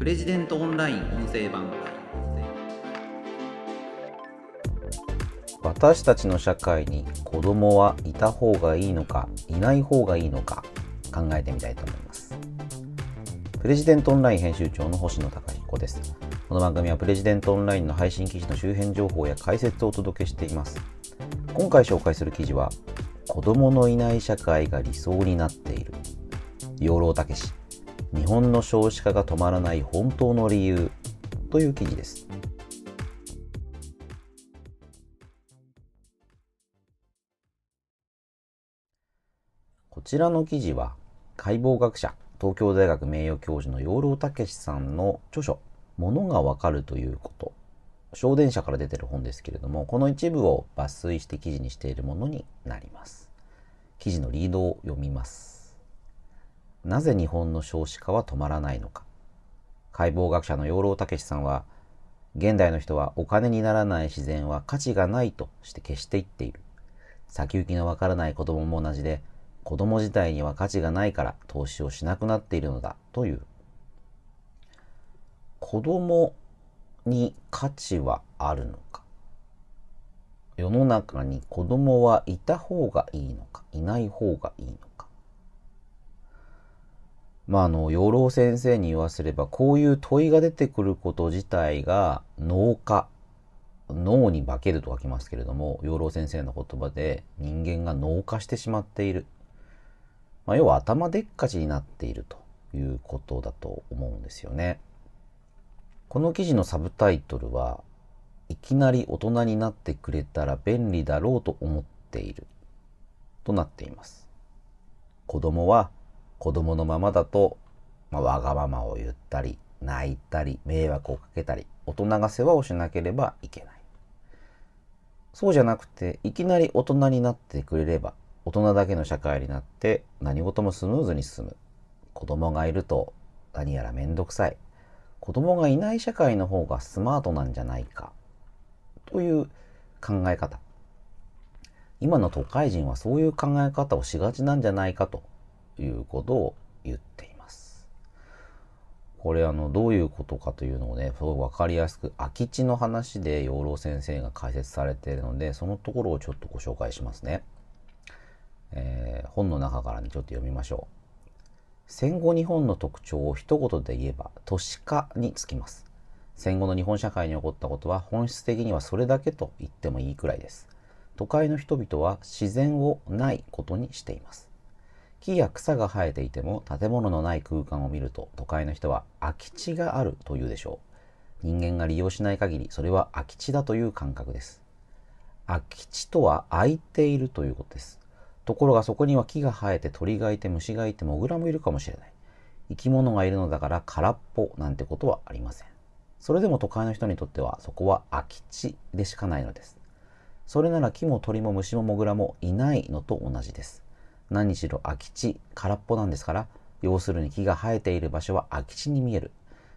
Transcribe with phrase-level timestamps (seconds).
[0.00, 1.70] プレジデントオンライン音声版。
[5.62, 10.64] 私たちの社会に子供はいた方がいいのかいない方がいいのか
[11.12, 12.34] 考えてみたいと思います。
[13.60, 16.16] プレジデントオンライン編集長の星野貴彦です。
[16.48, 20.80] この番組はプレジデントオンラインの配信記事の周辺情報や解説をお届けしています。
[21.52, 22.70] 今回紹介する記事は
[23.28, 25.92] 子供のいない社会が理想になっている。
[26.78, 27.52] 養老たけし
[28.12, 30.90] 日本の少子化が止まらない本当の理由
[31.50, 32.26] という記事です。
[39.90, 40.94] こちらの記事は
[41.36, 45.58] 解剖学者東京大学名誉教授の養老たけしさんの著書
[45.98, 47.52] 「ものがわかるということ」
[48.14, 53.30] 小電車から出てる本ですけれどもこの一部を抜粋して記事にしているものになります。
[53.98, 55.59] 記事のリードを読みます。
[56.84, 59.04] なぜ日本の少子化は止まらないのか。
[59.92, 61.64] 解剖学者の養老たけしさんは
[62.36, 66.60] 現代の人はお金にならない自然は価値がないとして消していっている。
[67.28, 69.20] 先行きのわからない子供も同じで
[69.62, 73.42] 子供自体には価値がないから投資をしなくなっているのだという。
[75.58, 76.32] 子供
[77.04, 79.02] に価値はあるのか。
[80.56, 84.89] 世の中に子供はいた方がいいのかいない方がいいのか。
[87.50, 93.08] まああの養老先生に言わせればこういう問いが出てくること自体が脳化
[93.90, 99.26] 脳に化けると書きますけれども養老先生の言葉で人間が脳化してしまっている
[100.50, 102.36] まあ、要は頭でっかちになっていると
[102.74, 104.80] いうことだと思うんですよね。
[106.08, 107.84] この記事のサブタイトルは、
[108.48, 112.48] いきなり大人になってくれたら便利だろうと思っている
[113.44, 114.26] となっています。
[115.28, 115.90] 子供は
[116.40, 117.58] 子供のままだと、
[118.10, 123.74] まあ、わがままを言ったり、泣いたり、迷惑をかけたり、大人が世話をしなければいけない。
[125.34, 128.14] そうじゃなくて、いきなり大人になってくれれば
[128.46, 131.56] 大人だけの社会になって何事もスムーズに進む。
[132.14, 133.12] 子供がいると
[133.52, 134.56] 何やらめんどくさい。
[135.20, 138.12] 子供がいない社会の方がスマートなんじゃないか。
[139.04, 139.44] という
[140.00, 140.58] 考え方。
[142.00, 145.22] 今の都会人はそういう考え方をしがちなんじゃないかと
[145.80, 146.54] いうことを
[146.84, 147.86] 言っています。
[149.18, 157.42] これあの、どういうことかというのをね、すごくわかりやすく、空き地の話で養老先生が解説されているので、そのところをちょっとご紹介しますね。
[158.72, 161.00] えー、本の中からにちょっと読みましょう。
[161.86, 165.84] 戦後日本の特徴を一言で言えば都市化につきます。
[166.36, 170.68] 戦後の日本社会に起こったことは本質的にはそれだけと言ってもいいくらいです。
[171.16, 174.49] 都会の人々は自然をないことにしています。
[175.20, 180.78] 木や草が生えていても建物のない空間を見ると都会の人は空き地があるというでしょ
[181.42, 181.46] う。
[181.46, 184.62] 人間が利用しない限りそれは空き地だという感覚です。
[185.46, 187.98] 空き地とは空いているということです。
[188.44, 192.12] ところがそこには木が生えて鳥がいて虫がいてモグラもいるかもしれない。
[192.70, 195.68] 生き物がいるのだから空っぽなんてことはありません。
[196.18, 199.76] それでも都会の人にとってはそこは空き地でしかないのです。
[200.46, 203.82] それなら木も鳥も虫もモグラもいないのと同じです。
[204.30, 206.46] 何しろ空き地、空っぽなんですから、
[206.82, 209.30] 要するに木が生えている場所は空き地に見える。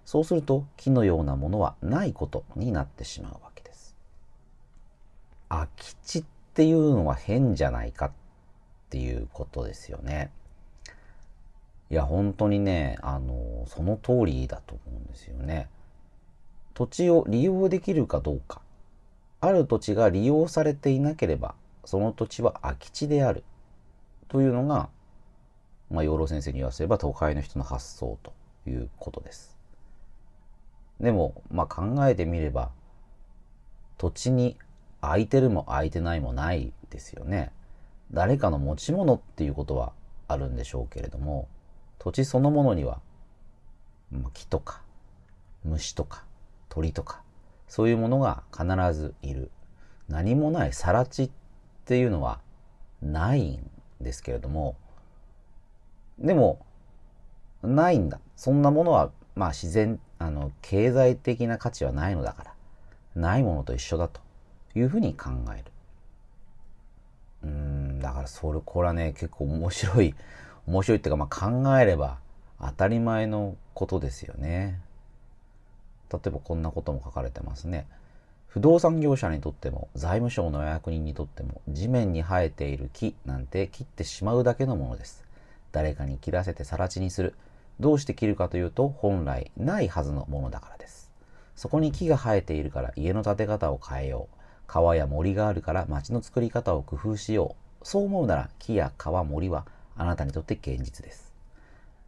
[0.05, 3.95] そうすると木のようなものはないことになってしまうわけです。
[5.49, 8.11] 空き地っていうのは変じゃないかっ
[8.89, 10.31] ていうことですよね。
[11.89, 15.69] いや、本当にね、あの、その通りだと思うんですよね。
[16.73, 18.61] 土地を利用できるかどうか。
[19.41, 21.55] ある土地が利用されていなければ、
[21.85, 23.43] その土地は空き地である。
[24.33, 24.89] というのが、
[25.91, 28.33] まあ、養老先生に言わせれば都会の人の発想と
[28.67, 29.55] いうことです。
[30.99, 32.71] でも、まあ、考えてみれば、
[33.99, 34.57] 土地に
[35.01, 37.51] 空いてるも空いてないもないですよね。
[38.11, 39.93] 誰かの持ち物っていうことは
[40.27, 41.47] あるんでしょうけれども、
[41.99, 43.01] 土地そのものには、
[44.33, 44.81] 木とか、
[45.63, 46.25] 虫とか、
[46.69, 47.21] 鳥とか、
[47.67, 48.65] そういうものが必
[48.99, 49.51] ずいる。
[50.09, 51.31] 何もない更地っ
[51.85, 52.39] ていうのは
[53.03, 53.69] ないん
[54.03, 54.75] ですけれども、
[56.19, 56.65] でも、
[57.63, 58.19] ないんだ。
[58.35, 62.53] そんなものは、まあ自然、あの、経済的な価値はないのだから、
[63.15, 64.21] ないものと一緒だと
[64.75, 65.65] いうふうに考える。
[67.43, 70.15] うんだからそれ、これはね、結構面白い、
[70.67, 72.19] 面白いっていうか、まあ考えれば
[72.59, 74.79] 当たり前のことですよね。
[76.11, 77.87] 例えばこんなことも書かれてますね。
[78.53, 85.23] 不動産業者にとっても財務省の役人にとっても地面に生えている木なんて切ってしまうだけのものです。
[85.71, 87.33] 誰かに切らせて更地にする。
[87.79, 91.09] どうして切るかというと本来ないはずのものだからです。
[91.55, 94.37] そこに木が生えているから家の建て方を変えよう。
[94.67, 97.87] 川や森があるから町の作り方を工夫しよう。
[97.87, 99.65] そう思うなら木や川森は
[99.97, 101.33] あなたにとって現実です。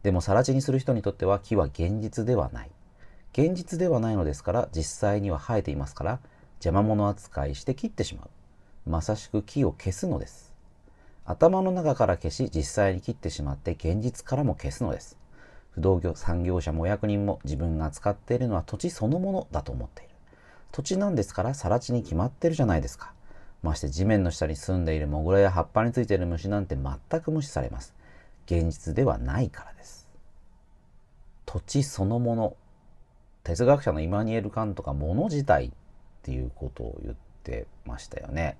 [0.04, 2.70] でも更地にする人にとっては木は現実ではない。
[3.32, 6.20] 現実ではないのですから実際には生えていますから
[6.58, 8.90] 邪魔者扱いして切ってしまう。
[8.90, 10.54] まさしく木を消すのです。
[11.24, 15.18] 頭の中から消し実際に切ってしまって現実からも消すのです。
[15.72, 20.10] 不動業産業者も役人も自分が使っているのは土地そのものだと思っている。
[20.72, 23.12] 土地なんですから更地に決まってるじゃないですか。
[23.62, 27.94] まして地面の下に住んでいるモグラや葉っぱについている虫なんて全く無視されます。
[28.46, 30.08] 現実ではないからです。
[31.44, 32.56] 土地そのもの。
[33.42, 35.72] 哲学者のイマニエル・カントが物自体
[36.26, 38.56] っていうことを言ってましたよね。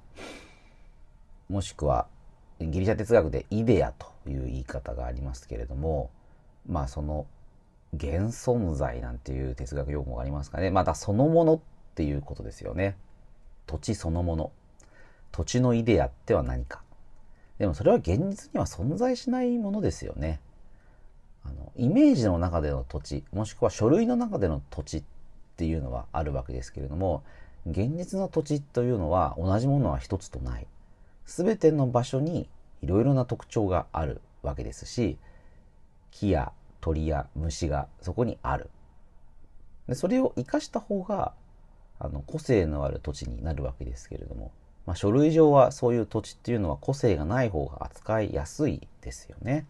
[1.48, 2.06] もしくは
[2.60, 6.10] ギリシャ哲学でイデアという言い方がありますけれども
[6.68, 7.26] まあその
[7.92, 11.60] 現存在なんていう哲学用語がありますかねまたそのものっ
[11.96, 12.96] ていうことですよね。
[13.66, 14.52] 土地そのもの。
[15.32, 16.82] 土地のイデアっては何か。
[17.58, 20.38] でもそれは現実には存在しないものですよね。
[21.44, 25.02] あのイメージの中での土地もしくは書類の中での土地っ
[25.56, 27.24] ていうのはあるわけですけれども
[27.66, 30.66] 現実の土地というのは同じものは一つとない
[31.24, 32.48] 全ての場所に
[32.82, 35.18] いろいろな特徴があるわけですし
[36.12, 38.70] 木や鳥や虫がそこにある
[39.88, 41.32] でそれを生かした方が
[41.98, 44.52] あの個性のある土地になるわけですけれども、
[44.86, 49.66] まあ、書類上はそういう土地っていうのは個性がない方が扱いやすいですよね。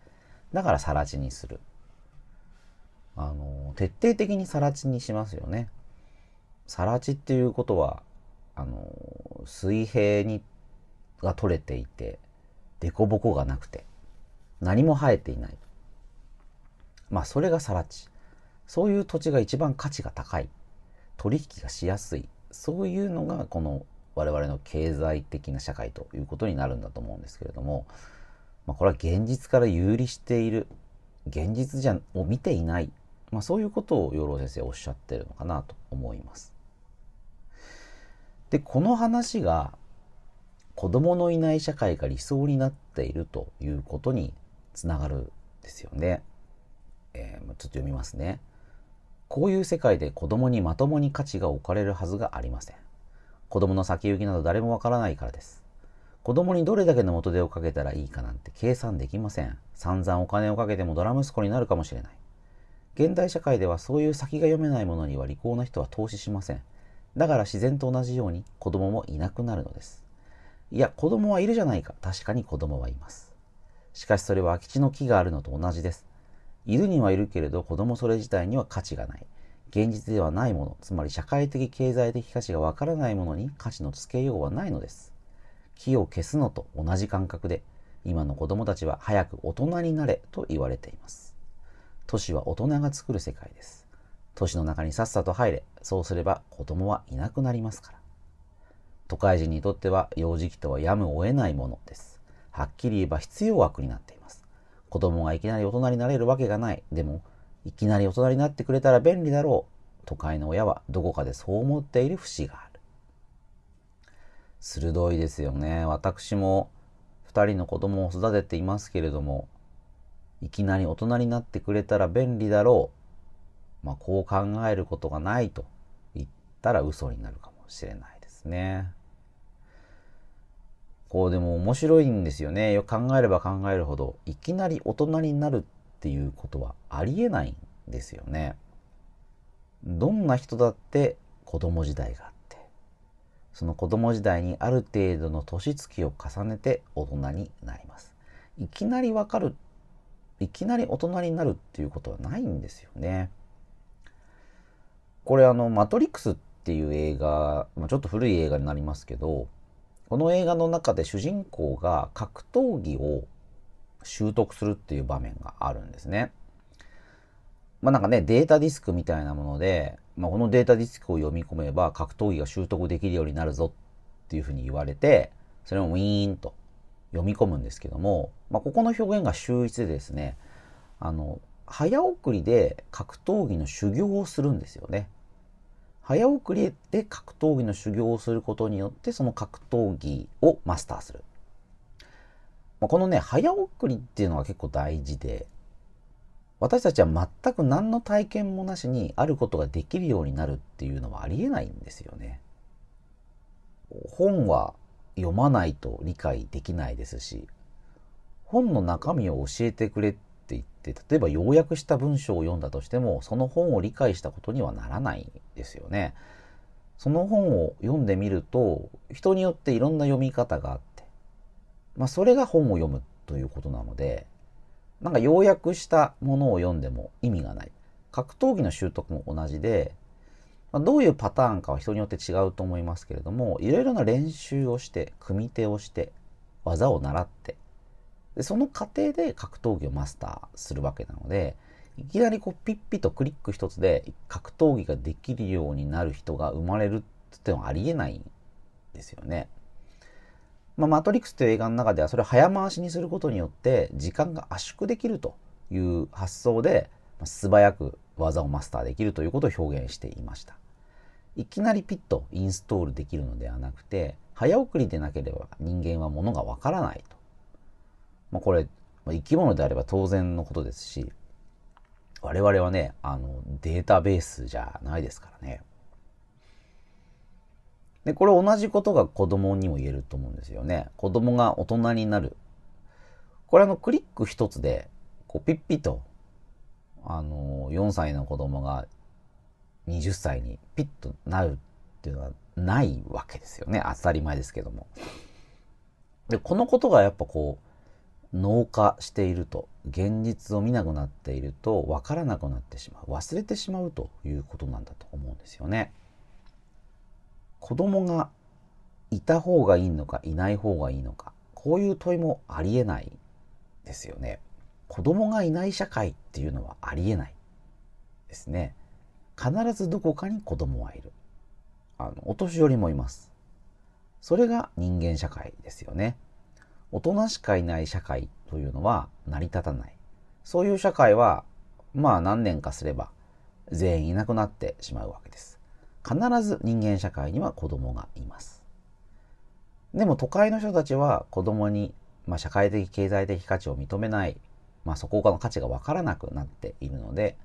[0.53, 1.61] だから更地にする。
[3.17, 5.69] あの、徹底的に更地にしますよね。
[6.67, 8.03] 更地っていうことは、
[8.55, 8.93] あの、
[9.47, 10.43] 水平に、
[11.23, 12.19] が取れていて、
[12.81, 13.85] 凸凹がなくて、
[14.61, 15.57] 何も生えていない。
[17.11, 18.09] まあ、それが更地。
[18.67, 20.49] そういう土地が一番価値が高い。
[21.17, 22.29] 取引がしやすい。
[22.51, 23.87] そういうのが、この
[24.17, 27.87] 我々の経済的な社会ということになるんだと思うんですけれども、
[28.67, 30.67] まあ、これは現実から有利している
[31.29, 32.91] 現実じゃを見ていない、
[33.31, 36.56] まあ、そういうことを養老先生おっしゃってるのかなと思います。
[38.51, 39.73] でこの話が
[40.75, 44.33] 子供のいない社会が理想になっているということに
[44.75, 45.31] つながるん
[45.63, 46.23] ですよね。
[47.15, 48.41] えー、ちょっと読みますね。
[49.29, 52.77] こういう世界で子供にまともに価値が置かれるはずがありません。
[53.49, 55.63] 子供の先行きなど誰もわからないからです。
[56.23, 59.57] 子供にどれだけの元手をかけたらいいかなんて計算できません。
[59.75, 62.13] 散々お金をかけてもドラ息子になるかもしれない。
[62.97, 66.63] 現代社会ではそういう先が読めないものには利口な人は投資しません。
[67.17, 70.05] だから自然と同じように子供もいなくなるのです。
[70.71, 71.95] いや、子供はいるじゃないか。
[72.01, 73.33] 確かに子供はいます。
[73.95, 76.05] しかしそれは空き地の木があるのと同じです。
[76.67, 79.27] いるにはいるけれど子供それ自体には価値がない。
[79.71, 85.13] 現実ではないもの、つまり社会的経済的価値がわからないものに価値のつけようはないのです。
[85.75, 87.63] 火を消すのと同じ感覚で、
[88.05, 91.35] 今の子供たちは早く大人になれと言われています。
[92.07, 93.86] 都市は大人が作る世界です。
[94.37, 97.99] 都市の中にさっさと入れ、そうすれば子供はいなくなりますから。
[99.09, 102.21] 都会人にとっては幼児期とはやむを得ないものです。
[102.51, 104.45] はっきり言えば必要枠になっています。
[104.91, 106.83] 子供がいきなり大人になれるわけがない。
[106.93, 107.23] でも、
[107.65, 110.03] いきなり大人になってくれたら便利だろう。
[110.05, 112.81] 都会の親はどこかでそう思っている節がある。
[114.61, 115.87] 鋭いですよね。
[115.87, 116.69] 私も
[117.33, 119.49] 2人の子供を育てていますけれども、
[120.43, 122.96] いきなり大人になってくれたら便利だろう。
[123.83, 125.65] まあ、こう考えることがないと
[126.15, 126.27] 言っ
[126.63, 128.93] たら嘘になるかもしれないですね。
[131.09, 132.73] こうでも面白いんですよね。
[132.73, 137.57] よく考えれば考えるほど、いきなり大人になるっていうことはありえないん
[137.91, 138.57] ですよね。
[139.85, 142.57] どんな人だって子供時代があって
[143.55, 148.13] その子供時代にある程度の年月を重ねて大人になります。
[148.59, 149.55] いきなりわかる、
[150.41, 153.31] いきなり大人になるっていうことはないんですよね。
[155.27, 159.49] これあの、マトリックスっていう映画、まあ、ちょっと古い映画になりますけど、
[160.09, 163.25] この映画の中で主人公が格闘技を
[164.05, 166.31] 習得するっていう場面があるんですね。
[167.83, 173.73] まあなんかね、データディスクみたいなもので、まあ、このデータディスクを読み込めば格闘技が習得できるようになるぞ
[174.27, 175.33] っていうふうに言われて、
[175.65, 176.55] それをウィーンと
[177.11, 180.37] 読み込むんですけども、まあ、ここの表現が秀逸でですね、
[181.01, 185.09] あの、早送りで格闘技の修行をするんですよね。
[186.07, 191.25] 早送りで格闘技の修行をすることによってその格闘技をマスターする。
[192.81, 195.49] まあ、このね、早送りっていうのが結構大事で、
[196.61, 197.09] 私たちは
[197.43, 202.39] 全く何の体験もなしにあることができるようになるっていうのはありえないんですよね。
[204.13, 204.75] 本は
[205.17, 207.49] 読まないと理解できないですし、
[208.45, 210.15] 本の中身を教えてくれっ
[210.47, 216.15] って言って、例えば要約した文章を読んだとしても、その本を理解したことにはならないですよね。
[216.99, 221.05] その本を読んでみると、人によっていろんな読み方があって、
[221.97, 224.27] まあそれが本を読むということなので、
[225.01, 227.71] なんか要約したものを読んでも意味がない。
[228.13, 229.93] 格闘技の習得も同じで、
[230.73, 236.13] まあ、どういうパターンかは人によって違うと思いますけれども、いろいろな練習をして、組み手をして、
[236.65, 237.57] 技を習って、
[238.37, 241.57] でその過程で格闘技をマスターするわけなので、
[241.99, 247.03] いきなりこうピッピとクリック一つで格闘技ができるようになる人が生まれる
[247.37, 248.31] ってのはありえないん
[248.93, 249.49] ですよね。
[250.77, 255.35] まあ、マトリックスという映画の中ではそれを早回しにすることによって時間が圧縮できると
[255.71, 256.91] いう発想で
[257.25, 260.55] 素早く技をマスターできるということを表現していました。
[261.35, 267.16] いきなりピッとインストールできるのではなくて早送りでなければ人間はものがわからないと。
[268.31, 268.67] まあ、これ
[269.07, 271.11] 生き物であれば当然のことですし
[272.23, 275.63] 我々はねあのデータベースじゃないですからね。
[278.07, 280.87] で、これ同じことが子供にも言えると思うんですよね。
[280.97, 282.37] 子供が大人になる。
[283.49, 284.89] これあのクリック一つで、
[285.27, 286.03] こうピッピと、
[287.05, 288.87] あの、4歳の子供が
[289.89, 293.83] 20歳にピッとなるっていうのはないわけですよね。
[293.85, 294.87] 当たり前ですけども。
[296.29, 297.66] で、このことがやっぱこう、
[298.33, 303.11] 脳化していると、現実を見なくなっていると分からなくなってしまう。
[303.11, 305.93] 忘れてしまうということなんだと思うんですよね。
[307.61, 308.29] 子供が
[309.11, 313.13] いた方がいいのかいない方がいいのか、こういう問いもありえない
[313.85, 314.41] ですよね。
[314.89, 317.35] 子供がいない社会っていうのはありえない
[318.29, 318.75] ですね。
[319.37, 321.13] 必ずどこかに子供はいる。
[321.99, 323.31] あの、お年寄りもいます。
[324.21, 326.17] それが人間社会ですよね。
[326.97, 329.93] 大人しかいない社会というのは成り立たない。
[330.45, 331.45] そういう社会は、
[331.95, 333.11] まあ何年かすれば
[333.71, 335.61] 全員いなくなってしまうわけです。
[336.03, 338.63] 必ず人間社会には子供がいます。
[339.93, 341.93] でも都会の人たちは子供に、
[342.27, 344.39] まあ、社会的経済的価値を認めない、
[344.87, 347.37] まあ、そこの価値がわからなくなっているので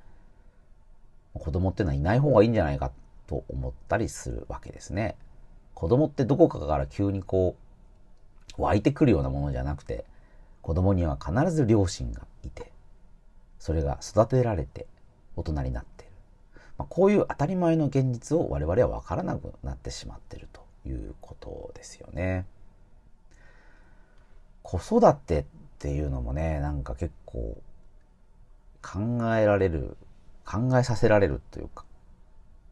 [1.34, 2.92] 子供っていうのはいない方がいいんじゃないか
[3.28, 5.18] と思ったりするわけですね。
[5.74, 7.71] 子供ってどこかから急にこう
[8.58, 10.06] 湧いてくるようなものじゃなくて
[10.62, 12.72] 子供には必ず両親がいて
[13.60, 14.88] それが育てられて
[15.36, 16.12] 大人になってる
[16.82, 22.48] まあ、こういう当たり前の現実を我々は分からなくなってしまっているということですよね。
[24.64, 25.46] 子育てっ
[25.78, 27.56] ていうのもね、なんか結構
[28.82, 29.00] 考
[29.36, 29.96] えられる、
[30.44, 31.86] 考えさせられるというか、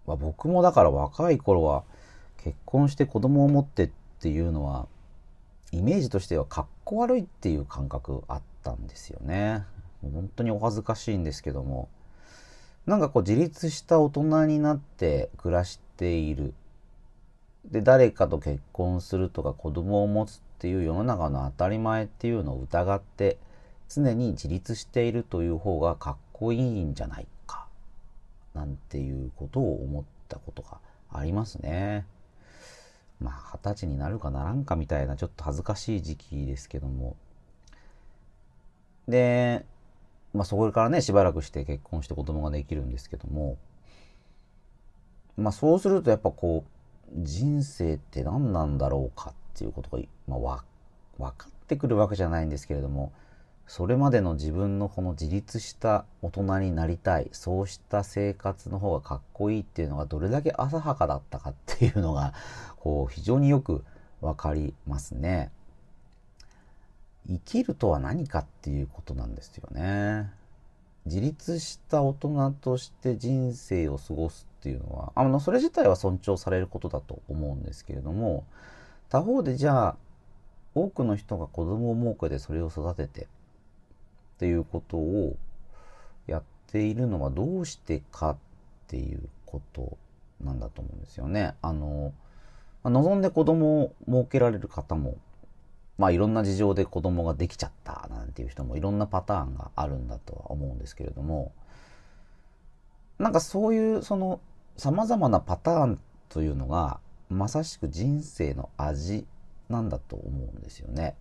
[0.07, 1.83] まあ、僕もだから若い頃は
[2.43, 3.89] 結婚して子供を持ってっ
[4.21, 4.88] ていうのは、
[5.71, 9.65] イメージとしてはかっこ悪いっていう感覚あったんですよね。
[10.01, 11.89] 本当にお恥ずかしいんですけども、
[12.85, 16.53] なんかこう自立した大人になって暮らしている。
[17.65, 23.38] で、誰かと結婚するとか子供を持つっていう世の中の当たり前っていうのを疑って
[23.89, 27.67] 常に自立しているという方がかっこいいんじゃないか。
[28.53, 30.79] なんていうことを思ったことが
[31.11, 32.05] ありますね。
[33.62, 37.16] 二十歳になるかならんかみたいなちょっと恥ずかしい時期ですけども。
[39.08, 39.66] で、
[40.34, 43.58] まあそこからね、しばらくして結婚して子供ができるんですけども、
[45.38, 46.80] まあそうするとやっぱこう、
[47.18, 50.63] 人生って何なんだろうかっていうことが、まあ、
[51.18, 53.12] 分かってくるわけじゃないんですけれども、
[53.69, 62.33] それまでの自分のこの自立した大人になりたい、そうした生活の方がかっこいいっていうのがどれだけ浅はかだったかっていうのが、
[62.81, 63.85] こう非常によく
[64.21, 65.51] わかりますね。
[67.27, 70.33] 生きるとは何かっていうことなんですよね。
[71.05, 78.45] 自立した大人として人生を過ごすっていうのは、あの、それ自体は尊重されることだと思うんですけれども、
[79.09, 79.97] 他方でじゃあ、
[80.73, 83.27] 多くの人が子供を設けてそれを育てて
[84.39, 85.36] っていうことを
[86.27, 88.38] やっているのはどうしてかっ
[88.88, 89.98] ていうこと
[90.41, 91.55] なんだと思うんですよね。
[91.62, 92.13] あの、
[92.86, 95.17] 望んで子供を設けられる方も
[96.00, 101.51] まあいろんな事情で子供ができちゃったなんていう人もいろんなパターンがあるんだとは思うんですけれども、
[103.17, 104.39] なんかそういうその
[104.77, 109.27] 様々なパターンというのがまさしく人生の味
[109.67, 111.17] なんだと思うんですよね。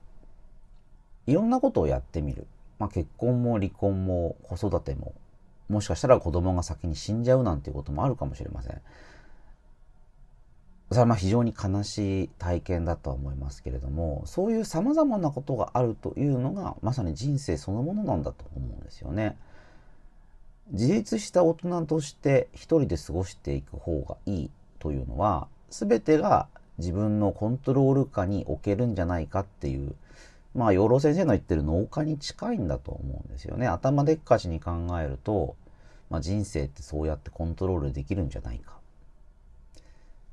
[1.27, 2.47] いろんなことをやってみる。
[2.79, 5.15] まあ、結婚も離婚も子育ても
[5.69, 8.81] もしかしたら子供が先に死んじゃうなんていうこともあるかもしれません。
[10.89, 19.37] それはまあ非常に悲しい体験だとは思いますけれどもそういうさまざまなことがあるというのがまさに人生そのものなんだと思うんですよね。
[20.71, 29.95] 自立した大人として一人で過ごしていく方がいいというのは全てが自分のコントロール下に置けるんじゃないかっていう
[30.59, 33.69] まあ養老先生の言ってる農家に近いんだと思うんですよね。
[33.69, 35.55] 頭でっかちに考えると、
[36.11, 38.77] まあ、人生ってそうやってコントロールできるんじゃないか。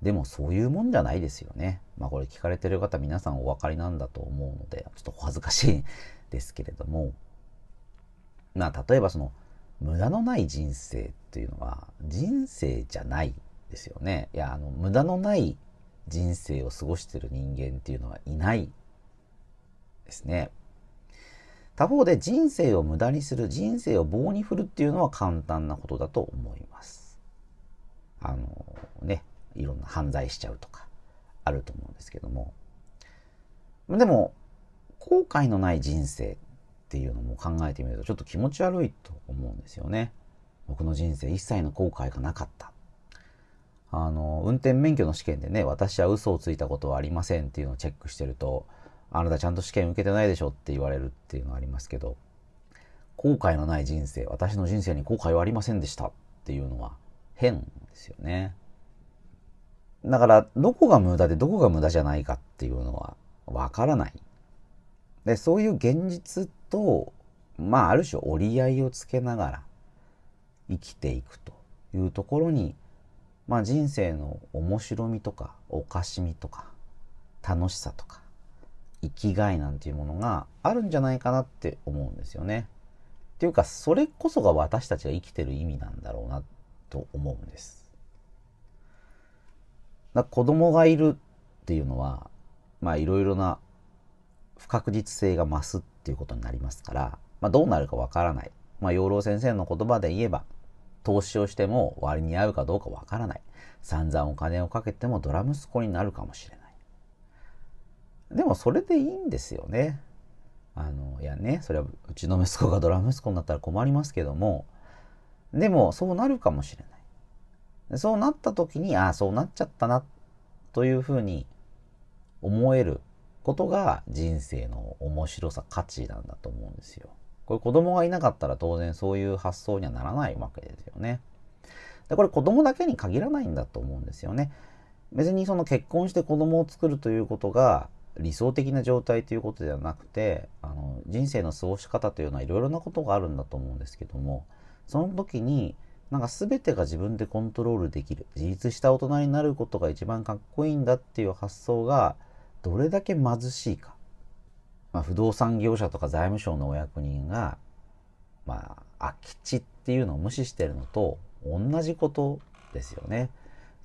[0.01, 1.79] でもそういうもんじゃないですよね。
[1.99, 5.83] まあこれ聞かれてる方皆さんお分かりなんだと思うので、ちょっとお恥ずかしい
[6.31, 7.13] ですけれども、
[8.55, 9.31] まあ例えばその
[9.79, 13.35] 無駄のない人生っていうのは人生じゃない
[13.69, 14.29] ですよね。
[14.33, 15.55] いや、あの無駄のない
[16.07, 18.71] 人生を過ごしてる人間っていうのはいない
[20.05, 20.49] ですね。
[21.75, 27.19] 他方で人生を無駄にする、人生を棒に振るっていうのは簡単なことだと思います。
[28.21, 28.65] あの
[29.01, 29.23] ね、
[29.55, 30.87] いろんな犯罪しちゃうとか
[31.43, 32.53] あると思うんですけども。
[33.89, 34.33] でも、
[34.99, 36.37] 後悔のない人生っ
[36.89, 40.11] ていうのも考えてみるとちょっと気持ち悪いと思うんですよね。
[40.67, 42.71] 僕の人生一切の後悔がなかった。
[43.91, 48.65] あの、運転免許の試験でね、私は嘘をついたことはありませんっていうのをチェックしてると、
[49.11, 52.15] あなたちゃんと試験受けてないでしょって言われるっていうのがありますけど、
[53.17, 56.11] 後悔のない人生、私の人生に後悔はありませんでしたっ
[56.43, 56.93] ていうのは
[57.35, 58.55] 変ですよね。
[60.05, 63.15] だから、どこが無駄でどこが無駄じゃないかっていうのは
[63.47, 64.13] わからない。
[65.25, 67.11] で、そういう現実と、
[67.57, 69.63] まあ、ある種折り合いをつけながら
[70.69, 71.53] 生きていくと
[71.95, 72.75] いうところに、
[73.47, 76.65] まあ、人生の面白みとか、おかしみとか、
[77.47, 78.21] 楽しさとか、
[79.05, 82.67] 生きがいなんていうものがあるんじゃないかなって思うんですよね。
[83.35, 86.43] っていうか、それこそが私たちが生きてる意味なんだろうな
[86.89, 87.91] と思うんです。
[90.13, 92.29] だ子供がいるっていうのは、
[92.81, 93.59] まあいろいろな
[94.57, 98.51] 不確実性が増すっていうことになりますから、まあどうなるかわからない。
[98.79, 100.43] まあ養老先生の言葉で言えば、
[101.03, 103.41] 投資をしても割に合うかどうかわからない。
[103.81, 106.64] 散々お金をかけてもドラ息子になるかもしれない。
[108.31, 109.99] でもそれでいいんですよね。
[110.75, 114.65] あの、いやね、それはうちの息子がドラ息子になったら困りますけども、
[115.53, 116.83] でもそうなるかもしれ
[117.89, 117.99] ない。
[117.99, 120.03] そうなった時に、ああ、そうなっちゃったな、
[120.73, 121.45] というふうに
[122.41, 122.99] 思える
[123.43, 127.09] ことが人生の面白さ、価値なんだと思うんですよ。
[127.45, 131.19] これ子供がいなかったら当然そういう発想にはならないわけですよね。
[132.09, 134.51] でこれ子供だけに限らないんだと思うんですよね。
[135.11, 144.45] 別にその結婚して子供を作るということが理想的な状態ということではなくてあの人生の過ごし方というのはいろいろなことがあるんだと思うんですけども
[144.87, 145.75] その時に
[146.11, 152.15] なんか全てが自分でコントロールできる自立した大人になることが一番かっこいいんだっていう発想が
[152.61, 153.95] どれだけ貧しいか、
[154.93, 157.57] まあ、不動産業者とか財務省のお役人が
[158.45, 162.39] まあ空き地っていうのを無視してるのと同じこと
[162.73, 163.29] ですよね。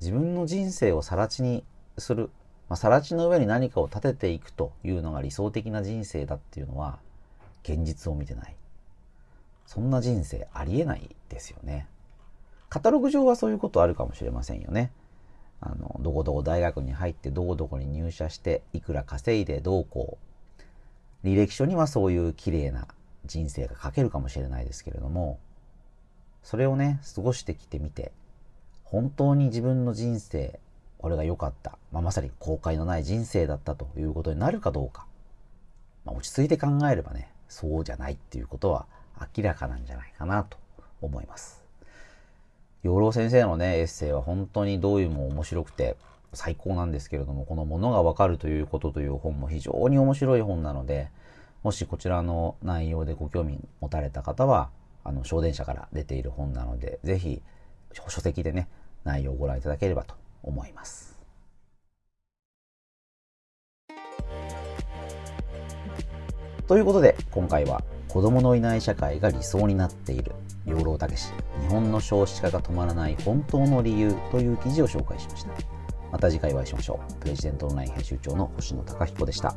[0.00, 1.64] 自分の人生を更地に
[1.98, 2.30] する。
[2.70, 7.00] まあ、更地の上に何かを立てていくというのが理想的な人生だっていうのは
[7.64, 8.54] 現実を見てない。
[9.66, 11.88] そんな人生ありえないですよね。
[12.68, 14.92] カタログ上はそういうことあるかもしれませんよね。
[15.61, 20.18] あの、どこどこ大学に入ってどこどこに入社していくら稼いでどうこ
[21.24, 21.26] う。
[21.26, 22.87] 履歴書にはそういう綺麗な
[23.26, 25.40] 人生が書けるかもしれないですけれども、
[26.44, 28.12] それをね、過ごしてきてみて、
[28.85, 30.61] 本当に自分の人生
[31.00, 35.06] これが良かった、まあ、まさに後悔のない人生だったということになるかどうか、
[36.04, 38.86] まあ、落ち着いて考えればねそうじゃないっていうことは
[39.34, 40.58] 明らかなんじゃないかなと
[41.00, 41.62] 思います。
[42.82, 45.96] 養老先生のねエッセイは本当にどういうも面白くて
[46.32, 51.10] 最高なんですけれどもこの「ものがわかるということ」という本も非常に面白い本なので
[51.62, 54.70] もしこちらの内容でご興味持たれた方は
[55.04, 57.42] あの小電車から出ている本なのでぜひ
[58.08, 58.68] 書籍でね
[59.04, 61.16] 内容をご覧いただければと思います。
[66.66, 70.33] ということで今回は子供のいない社会が理想になっている。
[70.66, 75.53] 養老たけし日本の少子化が止まらない本当の理由という記事を紹介しました。
[76.12, 77.14] また次回お会いしましょう。
[77.20, 79.57] プレジデントオンライン編集長の星野貴彦でした。